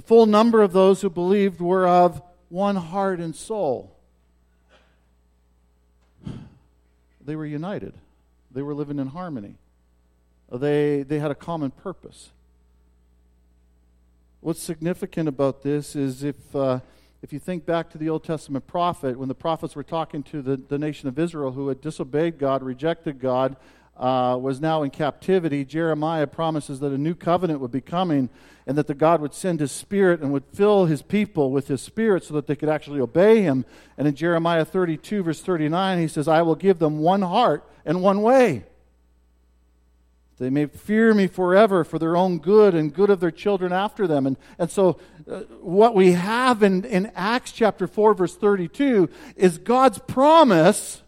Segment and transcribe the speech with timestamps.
[0.00, 3.94] The full number of those who believed were of one heart and soul.
[7.22, 7.92] They were united,
[8.50, 9.56] they were living in harmony,
[10.50, 12.30] they, they had a common purpose.
[14.40, 16.80] What's significant about this is if, uh,
[17.20, 20.40] if you think back to the Old Testament prophet, when the prophets were talking to
[20.40, 23.54] the, the nation of Israel who had disobeyed God, rejected God,
[24.00, 28.30] uh, was now in captivity, Jeremiah promises that a new covenant would be coming
[28.66, 31.82] and that the God would send his spirit and would fill his people with his
[31.82, 33.66] spirit so that they could actually obey him.
[33.98, 38.00] And in Jeremiah 32, verse 39, he says, I will give them one heart and
[38.00, 38.64] one way.
[40.38, 44.06] They may fear me forever for their own good and good of their children after
[44.06, 44.26] them.
[44.26, 44.98] And, and so,
[45.30, 51.02] uh, what we have in, in Acts chapter 4, verse 32, is God's promise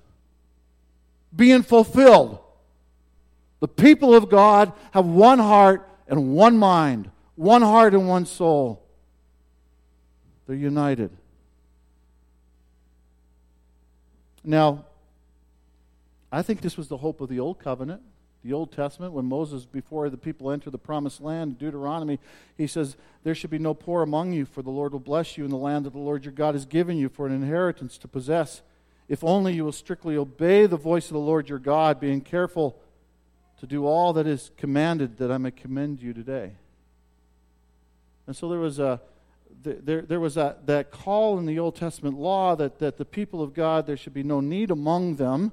[1.35, 2.41] being fulfilled.
[3.63, 8.83] The people of God have one heart and one mind, one heart and one soul.
[10.49, 11.13] They're united.
[14.43, 14.87] Now,
[16.33, 18.03] I think this was the hope of the Old Covenant,
[18.43, 22.19] the Old Testament, when Moses, before the people enter the promised land, Deuteronomy,
[22.59, 25.45] he says, There should be no poor among you, for the Lord will bless you
[25.45, 28.09] in the land that the Lord your God has given you for an inheritance to
[28.09, 28.63] possess.
[29.09, 32.77] If only you will strictly obey the voice of the Lord your God, being careful
[33.63, 36.51] to do all that is commanded that I may commend you today.
[38.27, 39.01] And so there was a
[39.63, 43.41] there, there was a, that call in the Old Testament law that, that the people
[43.41, 45.53] of God, there should be no need among them.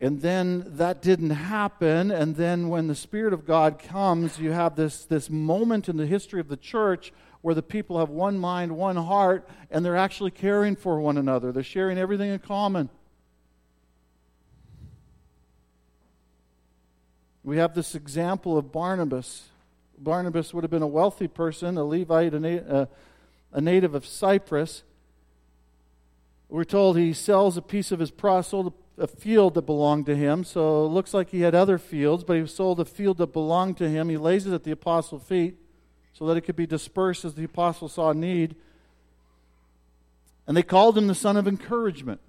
[0.00, 2.10] And then that didn't happen.
[2.10, 6.06] And then when the Spirit of God comes, you have this, this moment in the
[6.06, 10.30] history of the church where the people have one mind, one heart, and they're actually
[10.30, 11.52] caring for one another.
[11.52, 12.88] They're sharing everything in common.
[17.44, 19.44] We have this example of Barnabas.
[19.98, 22.86] Barnabas would have been a wealthy person, a Levite, a, na- uh,
[23.52, 24.82] a native of Cyprus.
[26.48, 30.16] We're told he sells a piece of his pro sold a field that belonged to
[30.16, 30.44] him.
[30.44, 33.76] So it looks like he had other fields, but he sold a field that belonged
[33.78, 34.08] to him.
[34.08, 35.56] He lays it at the apostles' feet
[36.12, 38.54] so that it could be dispersed as the apostles saw need.
[40.46, 42.20] And they called him the son of encouragement.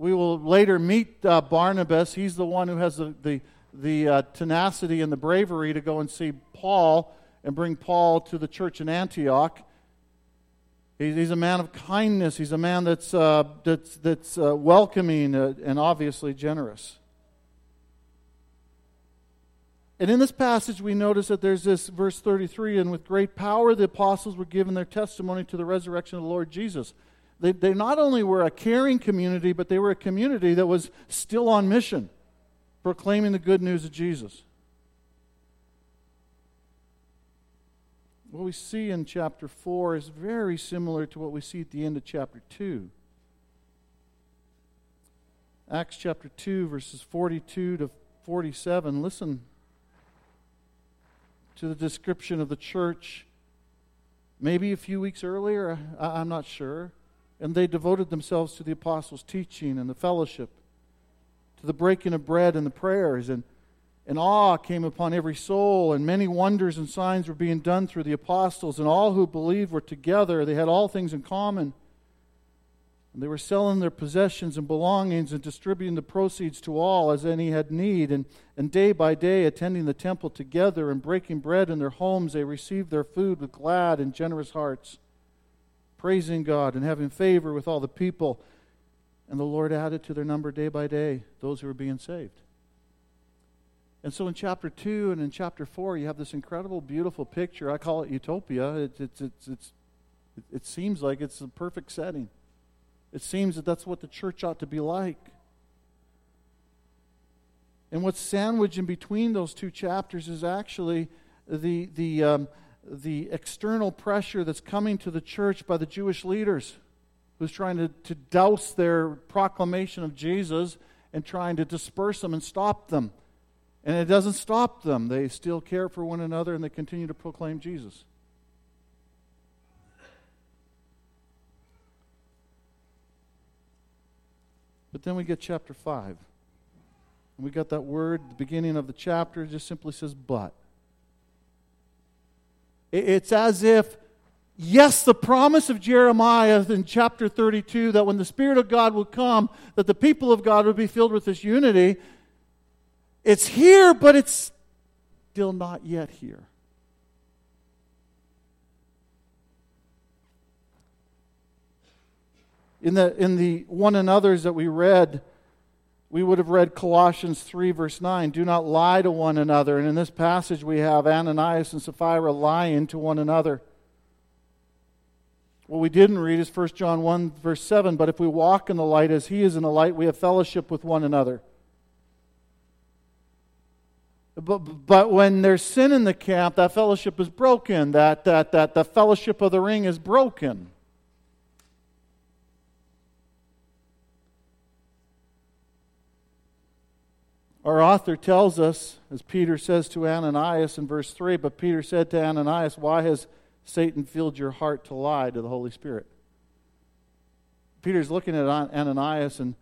[0.00, 2.14] We will later meet uh, Barnabas.
[2.14, 3.42] He's the one who has the, the,
[3.74, 8.38] the uh, tenacity and the bravery to go and see Paul and bring Paul to
[8.38, 9.60] the church in Antioch.
[10.98, 12.38] He's, he's a man of kindness.
[12.38, 16.96] He's a man that's, uh, that's, that's uh, welcoming uh, and obviously generous.
[19.98, 23.74] And in this passage, we notice that there's this verse 33 and with great power
[23.74, 26.94] the apostles were given their testimony to the resurrection of the Lord Jesus.
[27.40, 30.90] They, they not only were a caring community, but they were a community that was
[31.08, 32.10] still on mission,
[32.82, 34.42] proclaiming the good news of Jesus.
[38.30, 41.84] What we see in chapter 4 is very similar to what we see at the
[41.84, 42.88] end of chapter 2.
[45.70, 47.90] Acts chapter 2, verses 42 to
[48.24, 49.02] 47.
[49.02, 49.40] Listen
[51.56, 53.26] to the description of the church
[54.40, 55.78] maybe a few weeks earlier.
[55.98, 56.92] I, am not sure.
[57.40, 60.50] And they devoted themselves to the apostles' teaching and the fellowship,
[61.60, 63.30] to the breaking of bread and the prayers.
[63.30, 63.44] And,
[64.06, 68.02] and awe came upon every soul, and many wonders and signs were being done through
[68.02, 68.78] the apostles.
[68.78, 70.44] And all who believed were together.
[70.44, 71.72] They had all things in common.
[73.12, 77.24] And they were selling their possessions and belongings and distributing the proceeds to all as
[77.24, 78.12] any had need.
[78.12, 78.26] And,
[78.56, 82.44] and day by day, attending the temple together and breaking bread in their homes, they
[82.44, 84.98] received their food with glad and generous hearts
[86.00, 88.40] praising God and having favor with all the people.
[89.28, 92.40] And the Lord added to their number day by day those who were being saved.
[94.02, 97.70] And so in chapter 2 and in chapter 4, you have this incredible, beautiful picture.
[97.70, 98.76] I call it utopia.
[98.76, 99.72] It, it, it, it's,
[100.50, 102.30] it seems like it's the perfect setting.
[103.12, 105.18] It seems that that's what the church ought to be like.
[107.92, 111.08] And what's sandwiched in between those two chapters is actually
[111.46, 112.48] the, the, um,
[112.88, 116.76] the external pressure that's coming to the church by the Jewish leaders
[117.38, 120.76] who's trying to, to douse their proclamation of Jesus
[121.12, 123.12] and trying to disperse them and stop them.
[123.84, 125.08] And it doesn't stop them.
[125.08, 128.04] They still care for one another and they continue to proclaim Jesus.
[134.92, 136.06] But then we get chapter 5.
[136.06, 136.16] And
[137.38, 140.52] we got that word, the beginning of the chapter just simply says, but.
[142.92, 143.96] It's as if,
[144.56, 149.12] yes, the promise of Jeremiah in chapter 32 that when the Spirit of God would
[149.12, 151.96] come, that the people of God would be filled with this unity,
[153.22, 154.50] it's here, but it's
[155.32, 156.46] still not yet here.
[162.82, 165.20] In the, in the one another's that we read,
[166.10, 169.78] we would have read Colossians 3, verse 9 do not lie to one another.
[169.78, 173.62] And in this passage, we have Ananias and Sapphira lying to one another.
[175.68, 178.76] What we didn't read is 1 John 1, verse 7 but if we walk in
[178.76, 181.42] the light as he is in the light, we have fellowship with one another.
[184.34, 187.92] But, but when there's sin in the camp, that fellowship is broken.
[187.92, 190.70] That, that, that the fellowship of the ring is broken.
[197.64, 202.10] Our author tells us, as Peter says to Ananias in verse 3, but Peter said
[202.10, 203.26] to Ananias, Why has
[203.66, 206.06] Satan filled your heart to lie to the Holy Spirit?
[207.82, 209.54] Peter's looking at Ananias and,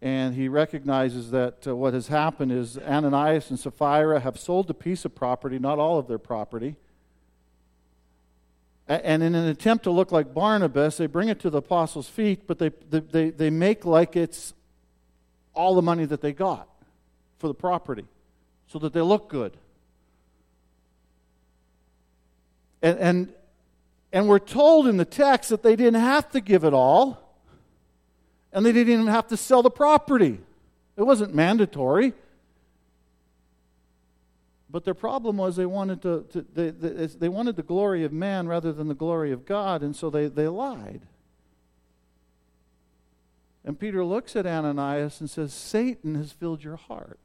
[0.00, 4.74] and he recognizes that uh, what has happened is Ananias and Sapphira have sold a
[4.74, 6.76] piece of property, not all of their property.
[8.86, 12.46] And in an attempt to look like Barnabas, they bring it to the apostles' feet,
[12.46, 14.52] but they, they, they make like it's
[15.54, 16.69] all the money that they got
[17.40, 18.04] for the property
[18.68, 19.56] so that they look good.
[22.82, 23.32] And, and,
[24.12, 27.18] and we're told in the text that they didn't have to give it all,
[28.52, 30.38] and they didn't even have to sell the property.
[30.96, 32.12] It wasn't mandatory.
[34.68, 38.12] But their problem was they wanted, to, to they, they, they wanted the glory of
[38.12, 41.00] man rather than the glory of God, and so they, they lied.
[43.64, 47.18] And Peter looks at Ananias and says, Satan has filled your heart.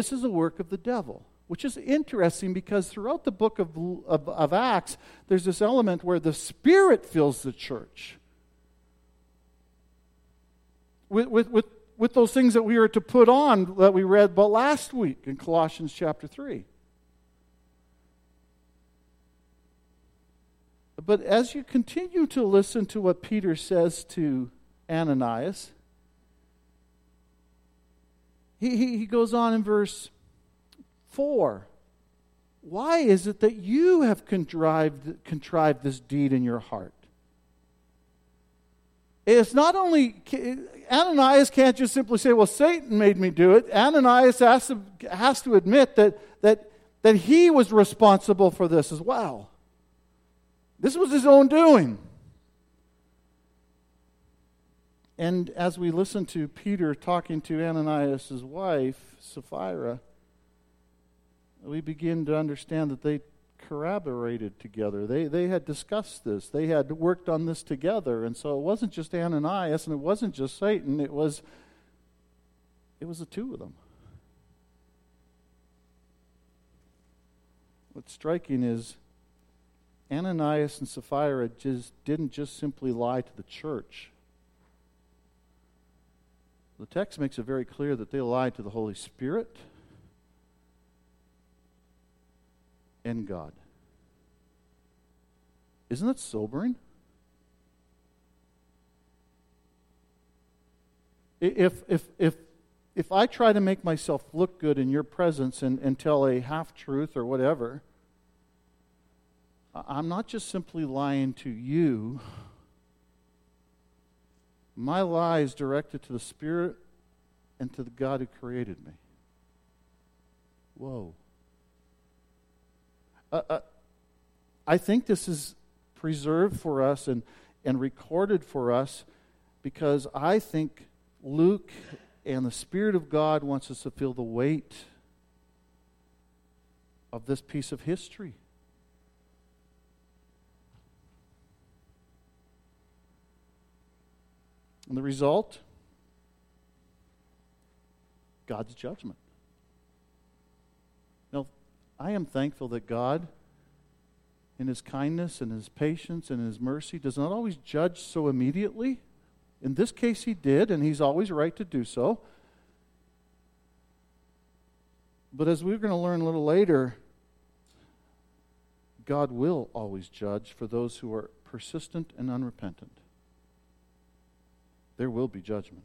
[0.00, 3.76] This is a work of the devil, which is interesting because throughout the book of,
[4.06, 4.96] of, of Acts,
[5.28, 8.16] there's this element where the Spirit fills the church
[11.10, 11.66] with, with, with,
[11.98, 15.24] with those things that we are to put on that we read but last week
[15.24, 16.64] in Colossians chapter 3.
[21.04, 24.50] But as you continue to listen to what Peter says to
[24.88, 25.72] Ananias,
[28.60, 30.10] he, he, he goes on in verse
[31.08, 31.66] 4.
[32.60, 36.92] Why is it that you have contrived, contrived this deed in your heart?
[39.26, 40.16] It's not only,
[40.90, 43.70] Ananias can't just simply say, well, Satan made me do it.
[43.72, 44.80] Ananias has to,
[45.10, 46.70] has to admit that, that,
[47.02, 49.50] that he was responsible for this as well.
[50.78, 51.98] This was his own doing.
[55.20, 60.00] And as we listen to Peter talking to Ananias' wife, Sapphira,
[61.62, 63.20] we begin to understand that they
[63.58, 65.06] corroborated together.
[65.06, 68.24] They, they had discussed this, they had worked on this together.
[68.24, 71.42] And so it wasn't just Ananias and it wasn't just Satan, it was,
[72.98, 73.74] it was the two of them.
[77.92, 78.96] What's striking is
[80.10, 84.12] Ananias and Sapphira just didn't just simply lie to the church.
[86.80, 89.54] The text makes it very clear that they lied to the Holy Spirit
[93.04, 93.52] and God.
[95.90, 96.76] Isn't that sobering?
[101.38, 102.36] If, if, if,
[102.94, 106.40] if I try to make myself look good in your presence and, and tell a
[106.40, 107.82] half truth or whatever,
[109.74, 112.20] I'm not just simply lying to you
[114.80, 116.74] my lie is directed to the Spirit
[117.58, 118.92] and to the God who created me.
[120.76, 121.14] Whoa.
[123.30, 123.60] Uh, uh,
[124.66, 125.54] I think this is
[125.94, 127.22] preserved for us and,
[127.64, 129.04] and recorded for us
[129.62, 130.86] because I think
[131.22, 131.70] Luke
[132.24, 134.74] and the Spirit of God wants us to feel the weight
[137.12, 138.34] of this piece of history.
[144.90, 145.60] And the result?
[148.48, 149.18] God's judgment.
[151.32, 151.46] Now,
[152.00, 153.28] I am thankful that God,
[154.58, 158.98] in His kindness and His patience and His mercy, does not always judge so immediately.
[159.62, 162.18] In this case, He did, and He's always right to do so.
[165.32, 166.96] But as we're going to learn a little later,
[169.04, 172.99] God will always judge for those who are persistent and unrepentant
[175.00, 175.82] there will be judgment.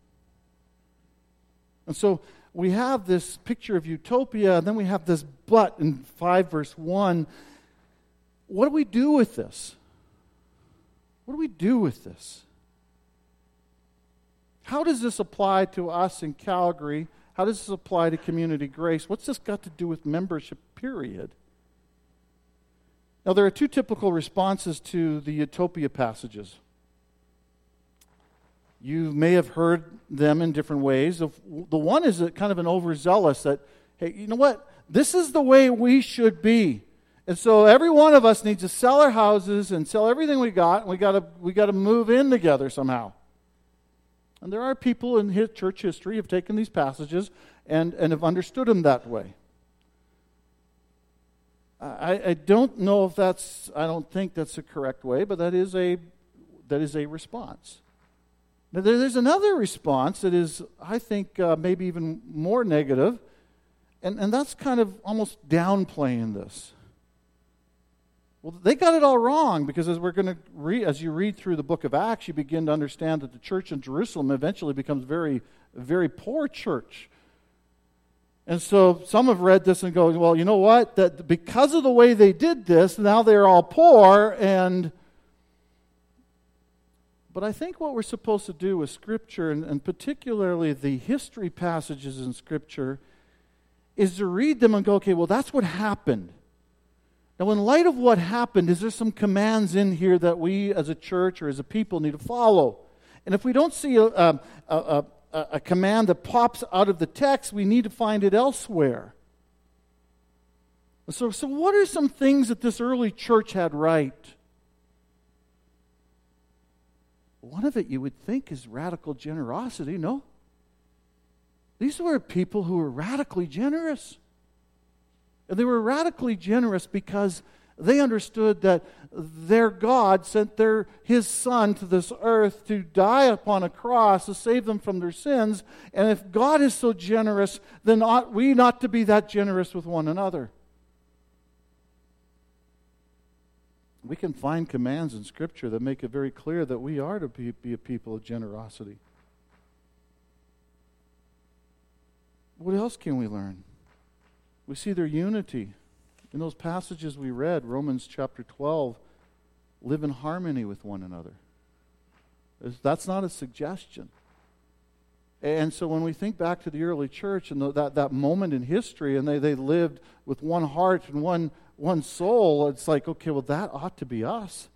[1.88, 2.20] And so
[2.54, 6.78] we have this picture of utopia, and then we have this but in 5 verse
[6.78, 7.26] 1.
[8.48, 9.78] What do we do with this?
[11.24, 12.42] What do we do with this?
[14.64, 17.08] How does this apply to us in Calgary?
[17.36, 19.08] How does this apply to community grace?
[19.08, 21.32] What's this got to do with membership, period?
[23.26, 26.58] Now, there are two typical responses to the utopia passages.
[28.86, 31.18] You may have heard them in different ways.
[31.18, 31.28] The
[31.78, 33.60] one is kind of an overzealous that,
[33.98, 34.70] hey, you know what?
[34.88, 36.84] This is the way we should be.
[37.26, 40.52] And so every one of us needs to sell our houses and sell everything we
[40.52, 43.14] got, and we got to we got to move in together somehow.
[44.40, 47.32] And there are people in his church history have taken these passages
[47.66, 49.34] and, and have understood them that way.
[51.82, 55.56] I, I don't know if that's I don't think that's the correct way, but that
[55.56, 55.98] is a
[56.68, 57.82] that is a response.
[58.84, 63.20] There's another response that is, I think, uh, maybe even more negative,
[64.04, 66.74] and, and that's kind of almost downplaying this.
[68.42, 71.38] Well, they got it all wrong because as we're going to read, as you read
[71.38, 74.74] through the book of Acts, you begin to understand that the church in Jerusalem eventually
[74.74, 75.42] becomes very,
[75.74, 77.10] very poor church.
[78.46, 80.96] And so some have read this and go, well, you know what?
[80.98, 84.92] That because of the way they did this, now they're all poor and
[87.36, 91.50] but I think what we're supposed to do with Scripture, and, and, particularly the history
[91.50, 92.98] passages in Scripture,
[93.98, 96.32] is to read them and go, okay, well, that's what happened.
[97.38, 100.88] Now, in light of what happened, is there some commands in here that we as
[100.88, 102.78] a church or as a people need to follow?
[103.26, 104.40] And if we don't see a, a,
[104.70, 109.14] a, a command that pops out of the text, we need to find it elsewhere.
[111.10, 114.35] So, so, what are some things that this early church had right?
[117.50, 120.24] One of it you would think is radical generosity, no?
[121.78, 124.18] These were people who were radically generous.
[125.48, 127.44] And they were radically generous because
[127.78, 133.64] they understood that their God sent their, his Son to this earth to die upon
[133.64, 135.64] a cross to save them from their sins.
[135.94, 139.86] And if God is so generous, then ought we not to be that generous with
[139.86, 140.50] one another?
[144.06, 147.28] We can find commands in Scripture that make it very clear that we are to
[147.28, 148.98] be, be a people of generosity.
[152.58, 153.64] What else can we learn?
[154.68, 155.74] We see their unity.
[156.34, 158.96] In those passages we read, Romans chapter 12,
[159.82, 161.34] live in harmony with one another.
[162.82, 164.10] That's not a suggestion.
[165.42, 168.54] And so when we think back to the early church and the, that, that moment
[168.54, 173.08] in history, and they, they lived with one heart and one, one soul, it's like,
[173.08, 174.70] okay, well, that ought to be us.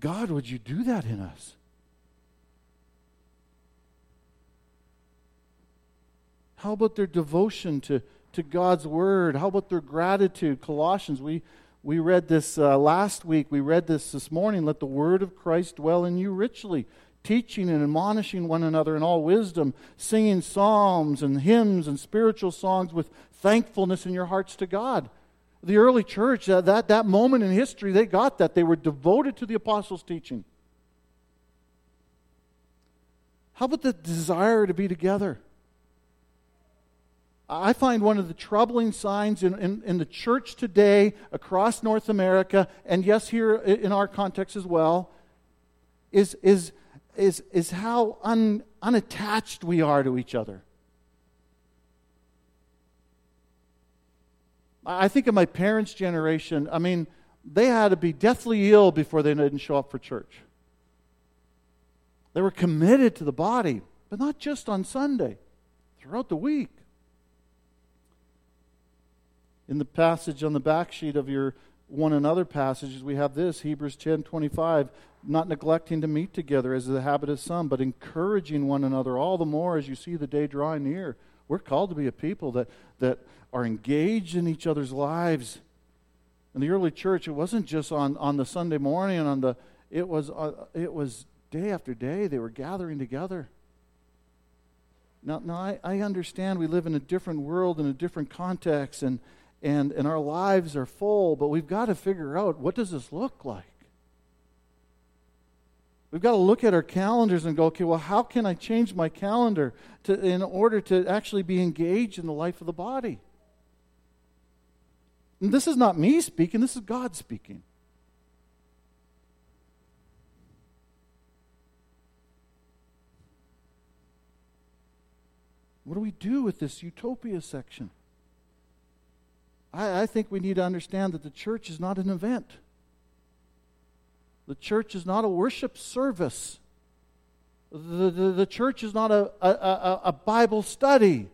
[0.00, 1.54] God, would you do that in us?
[6.56, 9.36] How about their devotion to, to God's word?
[9.36, 10.60] How about their gratitude?
[10.60, 11.42] Colossians, we,
[11.82, 13.48] we read this uh, last week.
[13.50, 14.64] We read this this morning.
[14.64, 16.86] Let the word of Christ dwell in you richly,
[17.24, 22.92] teaching and admonishing one another in all wisdom, singing psalms and hymns and spiritual songs
[22.92, 25.08] with thankfulness in your hearts to God.
[25.62, 28.54] The early church, uh, that, that moment in history, they got that.
[28.54, 30.44] They were devoted to the apostles' teaching.
[33.54, 35.38] How about the desire to be together?
[37.48, 42.08] I find one of the troubling signs in, in, in, the church today across North
[42.08, 45.10] America, and yes, here in our context as well,
[46.10, 46.72] is, is,
[47.16, 50.62] is, is how un, unattached we are to each other.
[54.84, 57.06] I think of my parents' generation, I mean,
[57.44, 60.40] they had to be deathly ill before they didn't show up for church.
[62.34, 65.38] They were committed to the body, but not just on Sunday,
[66.00, 66.70] throughout the week
[69.68, 71.54] in the passage on the back sheet of your
[71.92, 74.88] one another passages, we have this Hebrews 10 25,
[75.22, 79.36] not neglecting to meet together as the habit of some, but encouraging one another all
[79.36, 81.16] the more as you see the day drawing near.
[81.48, 82.68] We're called to be a people that,
[83.00, 83.18] that
[83.52, 85.60] are engaged in each other's lives.
[86.54, 89.54] In the early church, it wasn't just on, on the Sunday morning on the,
[89.90, 92.26] it was, uh, it was day after day.
[92.26, 93.50] They were gathering together.
[95.22, 99.02] Now, now I, I understand we live in a different world, in a different context,
[99.02, 99.20] and,
[99.62, 103.12] and, and our lives are full, but we've got to figure out what does this
[103.12, 103.64] look like?
[106.10, 108.94] We've got to look at our calendars and go, okay, well, how can I change
[108.94, 109.72] my calendar
[110.04, 113.18] to, in order to actually be engaged in the life of the body?
[115.40, 117.62] And this is not me speaking, this is God speaking.
[125.84, 127.90] What do we do with this utopia section?
[129.72, 132.50] I, I think we need to understand that the church is not an event.
[134.46, 136.58] The church is not a worship service.
[137.70, 141.28] The, the, the church is not a, a, a, a Bible study.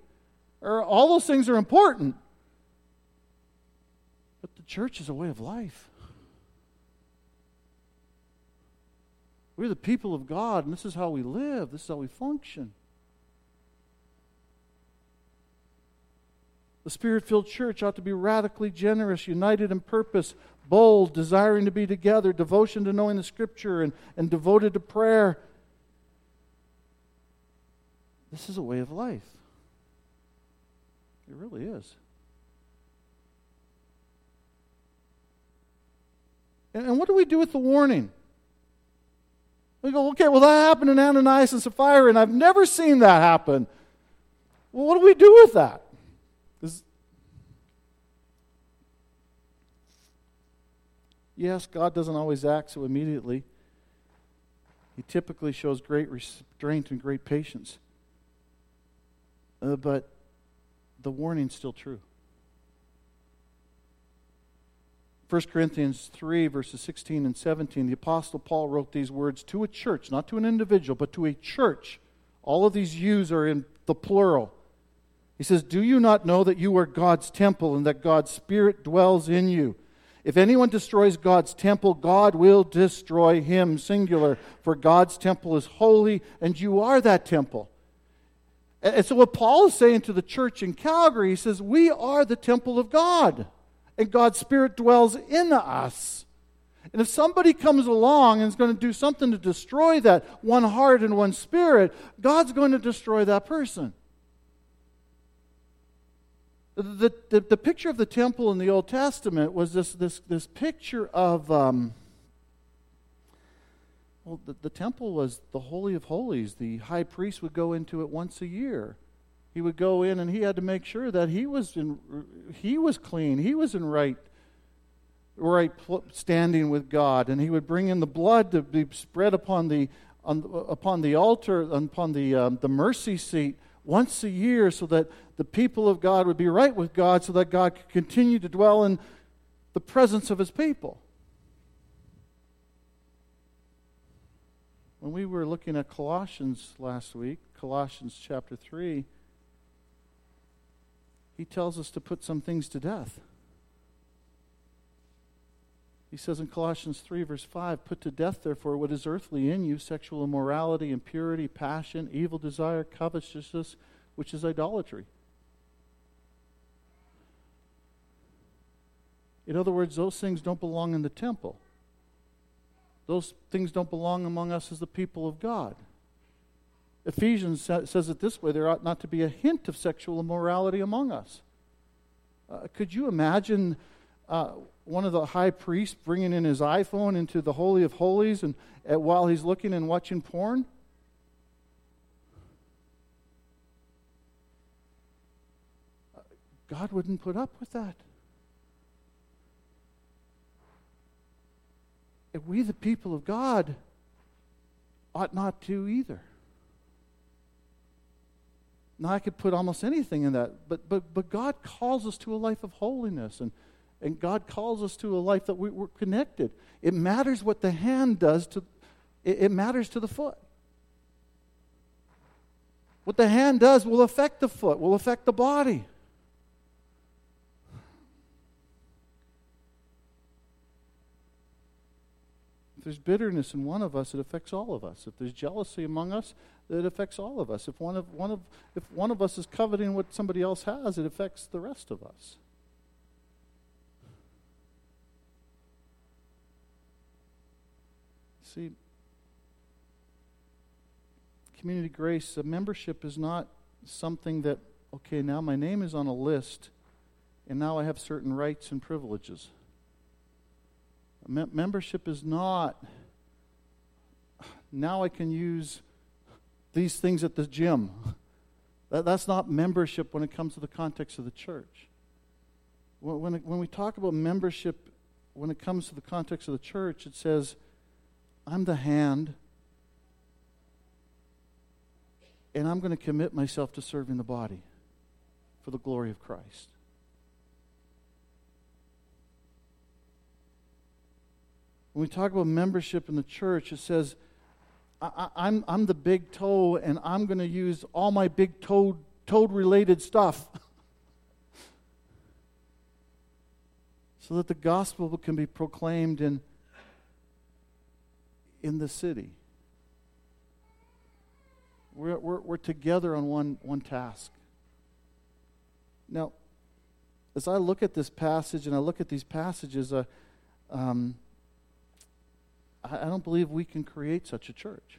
[0.60, 2.16] Or all those things are important.
[4.40, 5.88] But the church is a way of life.
[9.56, 12.06] We're the people of God, and this is how we live, this is how we
[12.06, 12.74] function.
[16.88, 20.34] The spirit filled church ought to be radically generous, united in purpose,
[20.70, 25.38] bold, desiring to be together, devotion to knowing the scripture, and, and devoted to prayer.
[28.32, 29.20] This is a way of life.
[31.30, 31.94] It really is.
[36.72, 38.10] And, and what do we do with the warning?
[39.82, 43.20] We go, okay, well, that happened in Ananias and Sapphira, and I've never seen that
[43.20, 43.66] happen.
[44.72, 45.82] Well, what do we do with that?
[46.60, 46.82] Is,
[51.38, 53.44] yes, God doesn't always act so immediately.
[54.96, 57.78] He typically shows great restraint and great patience.
[59.62, 60.08] Uh, but
[61.00, 62.00] the warning's still true.
[65.30, 69.68] 1 Corinthians 3, verses 16 and 17, the Apostle Paul wrote these words to a
[69.68, 72.00] church, not to an individual, but to a church.
[72.42, 74.52] All of these yous are in the plural.
[75.36, 78.82] He says, Do you not know that you are God's temple and that God's Spirit
[78.82, 79.76] dwells in you?
[80.28, 84.36] If anyone destroys God's temple, God will destroy him, singular.
[84.60, 87.70] For God's temple is holy, and you are that temple.
[88.82, 92.26] And so, what Paul is saying to the church in Calgary, he says, We are
[92.26, 93.46] the temple of God
[93.96, 96.26] and God's Spirit dwells in us.
[96.92, 100.64] And if somebody comes along and is going to do something to destroy that one
[100.64, 103.94] heart and one spirit, God's going to destroy that person.
[106.78, 110.46] The, the, the picture of the temple in the Old Testament was this, this, this
[110.46, 111.50] picture of.
[111.50, 111.94] Um,
[114.24, 116.54] well, the, the temple was the Holy of Holies.
[116.54, 118.96] The high priest would go into it once a year
[119.58, 121.98] he would go in and he had to make sure that he was in,
[122.54, 124.16] he was clean, he was in right
[125.36, 125.72] right
[126.12, 129.88] standing with God, and he would bring in the blood to be spread upon the
[130.24, 133.58] on, upon the altar, upon the um, the mercy seat
[133.88, 137.32] once a year, so that the people of God would be right with God, so
[137.32, 138.98] that God could continue to dwell in
[139.72, 141.00] the presence of His people.
[145.00, 149.06] When we were looking at Colossians last week, Colossians chapter three
[151.38, 153.20] he tells us to put some things to death.
[156.10, 159.64] He says in Colossians 3, verse 5, Put to death, therefore, what is earthly in
[159.64, 163.76] you sexual immorality, impurity, passion, evil desire, covetousness,
[164.14, 165.04] which is idolatry.
[169.46, 171.58] In other words, those things don't belong in the temple.
[173.06, 175.74] Those things don't belong among us as the people of God.
[177.06, 180.80] Ephesians says it this way there ought not to be a hint of sexual immorality
[180.80, 181.40] among us.
[182.50, 183.76] Uh, could you imagine
[184.28, 184.50] uh,
[184.88, 188.54] one of the high priests bringing in his iPhone into the Holy of Holies and
[188.90, 190.64] uh, while he's looking and watching porn?
[196.68, 197.96] God wouldn't put up with that.
[202.32, 203.74] And we, the people of God,
[205.14, 206.20] ought not to either.
[208.98, 212.34] Now, I could put almost anything in that, but, but, but God calls us to
[212.34, 213.52] a life of holiness, and,
[214.00, 216.50] and God calls us to a life that we, are connected.
[216.82, 218.62] It matters what the hand does to,
[219.24, 220.38] it, it matters to the foot.
[223.04, 225.84] What the hand does will affect the foot, will affect the body.
[232.76, 235.06] If there's bitterness in one of us, it affects all of us.
[235.06, 236.34] If there's jealousy among us,
[236.70, 237.66] it affects all of us.
[237.66, 238.40] If one of, one of,
[238.76, 242.02] if one of us is coveting what somebody else has, it affects the rest of
[242.04, 242.36] us.
[248.54, 248.70] See,
[251.58, 253.48] community grace, a membership is not
[253.84, 254.58] something that,
[254.94, 256.70] okay, now my name is on a list
[257.48, 259.48] and now I have certain rights and privileges
[261.28, 262.82] membership is not,
[264.72, 265.82] now I can use
[266.72, 267.90] these things at the gym.
[268.90, 271.88] That, that's not membership when it comes to the context of the church.
[273.00, 274.88] When, when, when we talk about membership,
[275.34, 277.56] when it comes to the context of the church, it says,
[278.50, 279.34] I'm the hand,
[282.54, 284.62] and I'm going to commit myself to serving the body
[285.62, 286.70] for the glory of Christ.
[291.92, 294.16] When we talk about membership in the church, it says,
[295.02, 298.62] I, am I'm, I'm the big toe, and I'm going to use all my big
[298.62, 300.48] toe, toad related stuff
[304.20, 306.40] so that the gospel can be proclaimed in,
[308.62, 309.30] in the city,
[311.94, 314.30] We're, we're, we're together on one, one task.
[316.08, 316.32] Now,
[317.36, 320.04] as I look at this passage and I look at these passages, uh,
[320.70, 321.14] um,
[322.82, 324.98] I, I, don't believe we can create such a church.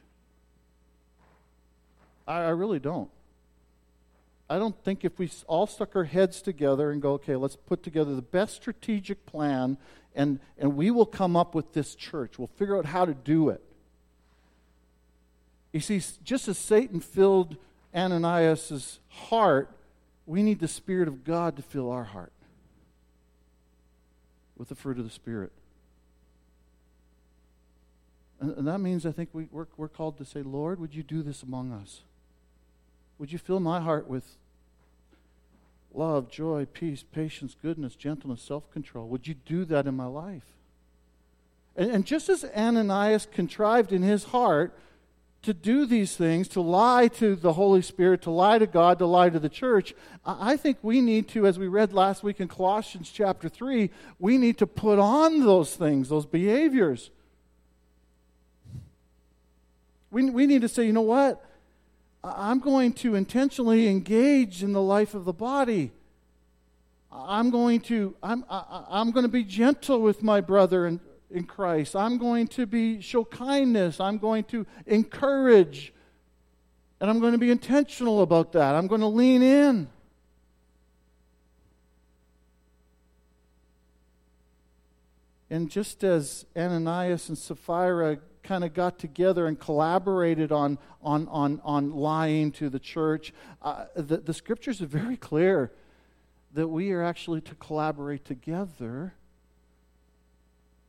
[2.26, 3.10] I, I really don't.
[4.48, 7.82] I don't think if we all stuck our heads together and go, okay, let's put
[7.82, 9.76] together the best strategic plan
[10.14, 12.38] and, and we will come up with this church.
[12.38, 13.62] We'll figure out how to do it.
[15.72, 17.56] You see, just as Satan filled
[17.94, 19.70] Ananias' heart,
[20.26, 22.32] we need the Spirit of God to fill our heart
[24.56, 25.52] with the fruit of the Spirit.
[28.40, 31.02] And, and that means I think we, we're, we're called to say, Lord, would you
[31.02, 32.00] do this among us?
[33.18, 34.24] Would you fill my heart with
[35.94, 39.08] love, joy, peace, patience, goodness, gentleness, self control?
[39.08, 40.44] Would you do that in my life?
[41.76, 44.76] And, and just as Ananias contrived in his heart
[45.42, 49.06] to do these things, to lie to the Holy Spirit, to lie to God, to
[49.06, 52.48] lie to the church, I think we need to, as we read last week in
[52.48, 57.10] Colossians chapter 3, we need to put on those things, those behaviors.
[60.10, 61.42] We, we need to say, you know what?
[62.22, 65.92] I'm going to intentionally engage in the life of the body.
[67.10, 70.86] I'm going to I'm I, am i am going to be gentle with my brother
[70.86, 71.94] and in Christ.
[71.94, 74.00] I'm going to be show kindness.
[74.00, 75.92] I'm going to encourage.
[77.00, 78.74] And I'm going to be intentional about that.
[78.74, 79.88] I'm going to lean in.
[85.48, 91.60] And just as Ananias and Sapphira kind of got together and collaborated on, on, on,
[91.64, 95.72] on lying to the church, uh, the, the scriptures are very clear
[96.52, 99.14] that we are actually to collaborate together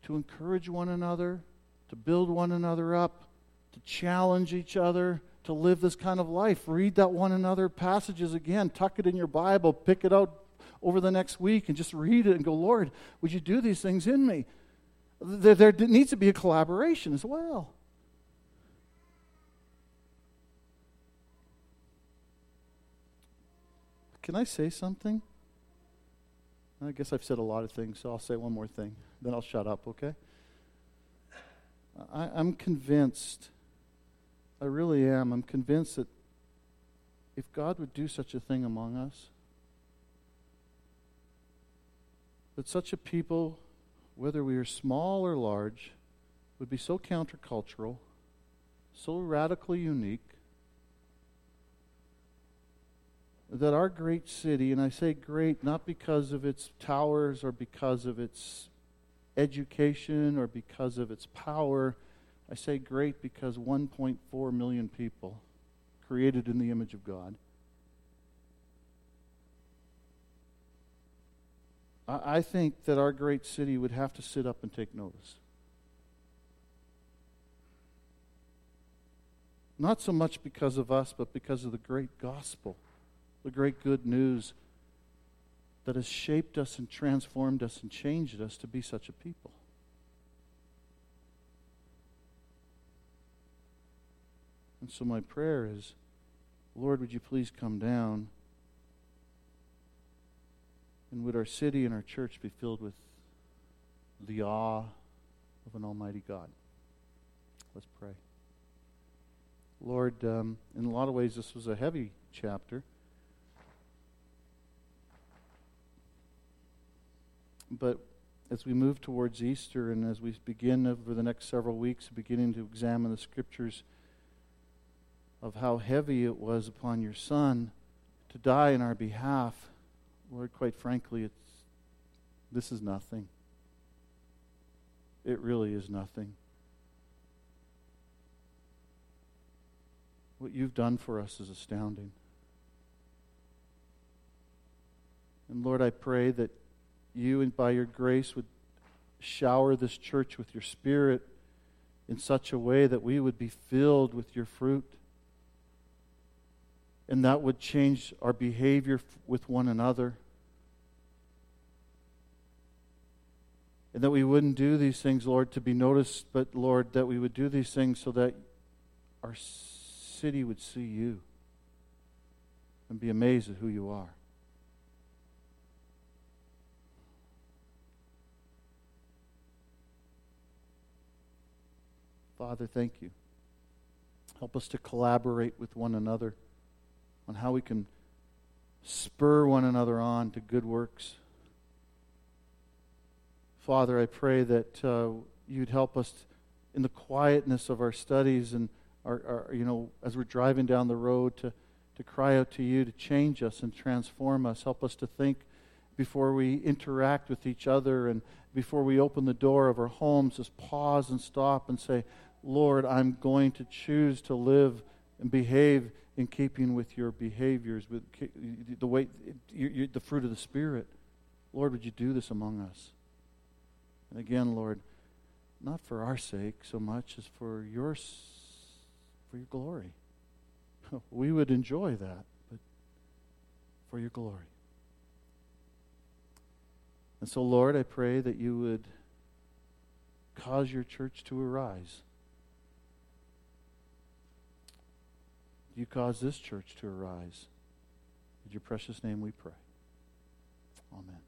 [0.04, 1.42] to encourage one another,
[1.90, 3.28] to build one another up,
[3.74, 6.64] to challenge each other, to live this kind of life.
[6.68, 10.44] Read that one another passages again, tuck it in your Bible, pick it out
[10.82, 13.82] over the next week, and just read it and go, Lord, would you do these
[13.82, 14.46] things in me?
[15.22, 17.74] There, there needs to be a collaboration as well.
[24.24, 25.22] Can I say something?
[26.84, 28.96] I guess I've said a lot of things, so I'll say one more thing.
[29.22, 30.16] Then I'll shut up, okay?
[32.12, 33.50] I, I'm convinced,
[34.60, 36.08] I really am, I'm convinced that
[37.36, 39.28] if God would do such a thing among us,
[42.56, 43.60] that such a people,
[44.22, 45.94] whether we are small or large,
[46.60, 47.98] would be so countercultural,
[48.94, 50.20] so radically unique,
[53.50, 58.06] that our great city, and I say great not because of its towers or because
[58.06, 58.70] of its
[59.38, 61.96] education or because of its power,
[62.48, 65.42] I say great because 1.4 million people
[66.08, 67.34] created in the image of God.
[72.24, 75.36] I think that our great city would have to sit up and take notice.
[79.80, 82.76] Not so much because of us, but because of the great gospel
[83.44, 84.54] the great good news
[85.86, 89.52] that has shaped us and transformed us and changed us to be such a people.
[94.80, 95.94] And so, my prayer is
[96.76, 98.30] Lord, would you please come down?
[101.12, 102.94] And would our city and our church be filled with
[104.26, 104.84] the awe
[105.66, 106.50] of an Almighty God?
[107.76, 108.14] Let's pray.
[109.84, 112.84] Lord, um, in a lot of ways, this was a heavy chapter.
[117.70, 118.00] But
[118.52, 122.54] as we move towards Easter and as we begin over the next several weeks, beginning
[122.56, 123.84] to examine the scriptures
[125.42, 127.72] of how heavy it was upon your Son
[128.30, 129.72] to die in our behalf,
[130.32, 131.52] Lord, quite frankly, it's,
[132.52, 133.28] this is nothing.
[135.26, 136.34] It really is nothing.
[140.40, 142.12] What you've done for us is astounding.
[145.50, 146.50] And Lord, I pray that
[147.14, 148.46] you and by your grace would
[149.20, 151.22] shower this church with your spirit
[152.08, 154.86] in such a way that we would be filled with your fruit.
[157.08, 160.16] And that would change our behavior with one another.
[163.94, 167.20] And that we wouldn't do these things, Lord, to be noticed, but, Lord, that we
[167.20, 168.34] would do these things so that
[169.22, 171.20] our city would see you
[172.90, 174.14] and be amazed at who you are.
[182.38, 183.12] Father, thank you.
[184.40, 186.34] Help us to collaborate with one another
[187.28, 187.86] on how we can
[188.84, 191.16] spur one another on to good works.
[193.62, 195.10] Father, I pray that uh,
[195.48, 196.26] you'd help us
[196.74, 198.70] in the quietness of our studies and
[199.06, 201.54] our, our, you know, as we're driving down the road to,
[201.96, 204.64] to cry out to you to change us and transform us.
[204.64, 205.42] Help us to think
[205.96, 208.24] before we interact with each other and
[208.56, 212.04] before we open the door of our homes, just pause and stop and say,
[212.44, 214.82] Lord, I'm going to choose to live
[215.20, 218.02] and behave in keeping with your behaviors, with
[218.80, 219.08] the way,
[219.54, 220.88] the fruit of the Spirit.
[221.54, 222.92] Lord, would you do this among us?
[224.12, 224.82] And again, Lord,
[225.64, 229.94] not for our sake so much as for your, for your glory.
[231.10, 232.60] We would enjoy that, but
[233.90, 234.44] for your glory.
[237.22, 238.84] And so, Lord, I pray that you would
[240.36, 242.02] cause your church to arise.
[245.78, 247.46] You cause this church to arise.
[248.46, 249.54] In your precious name we pray.
[250.92, 251.22] Amen.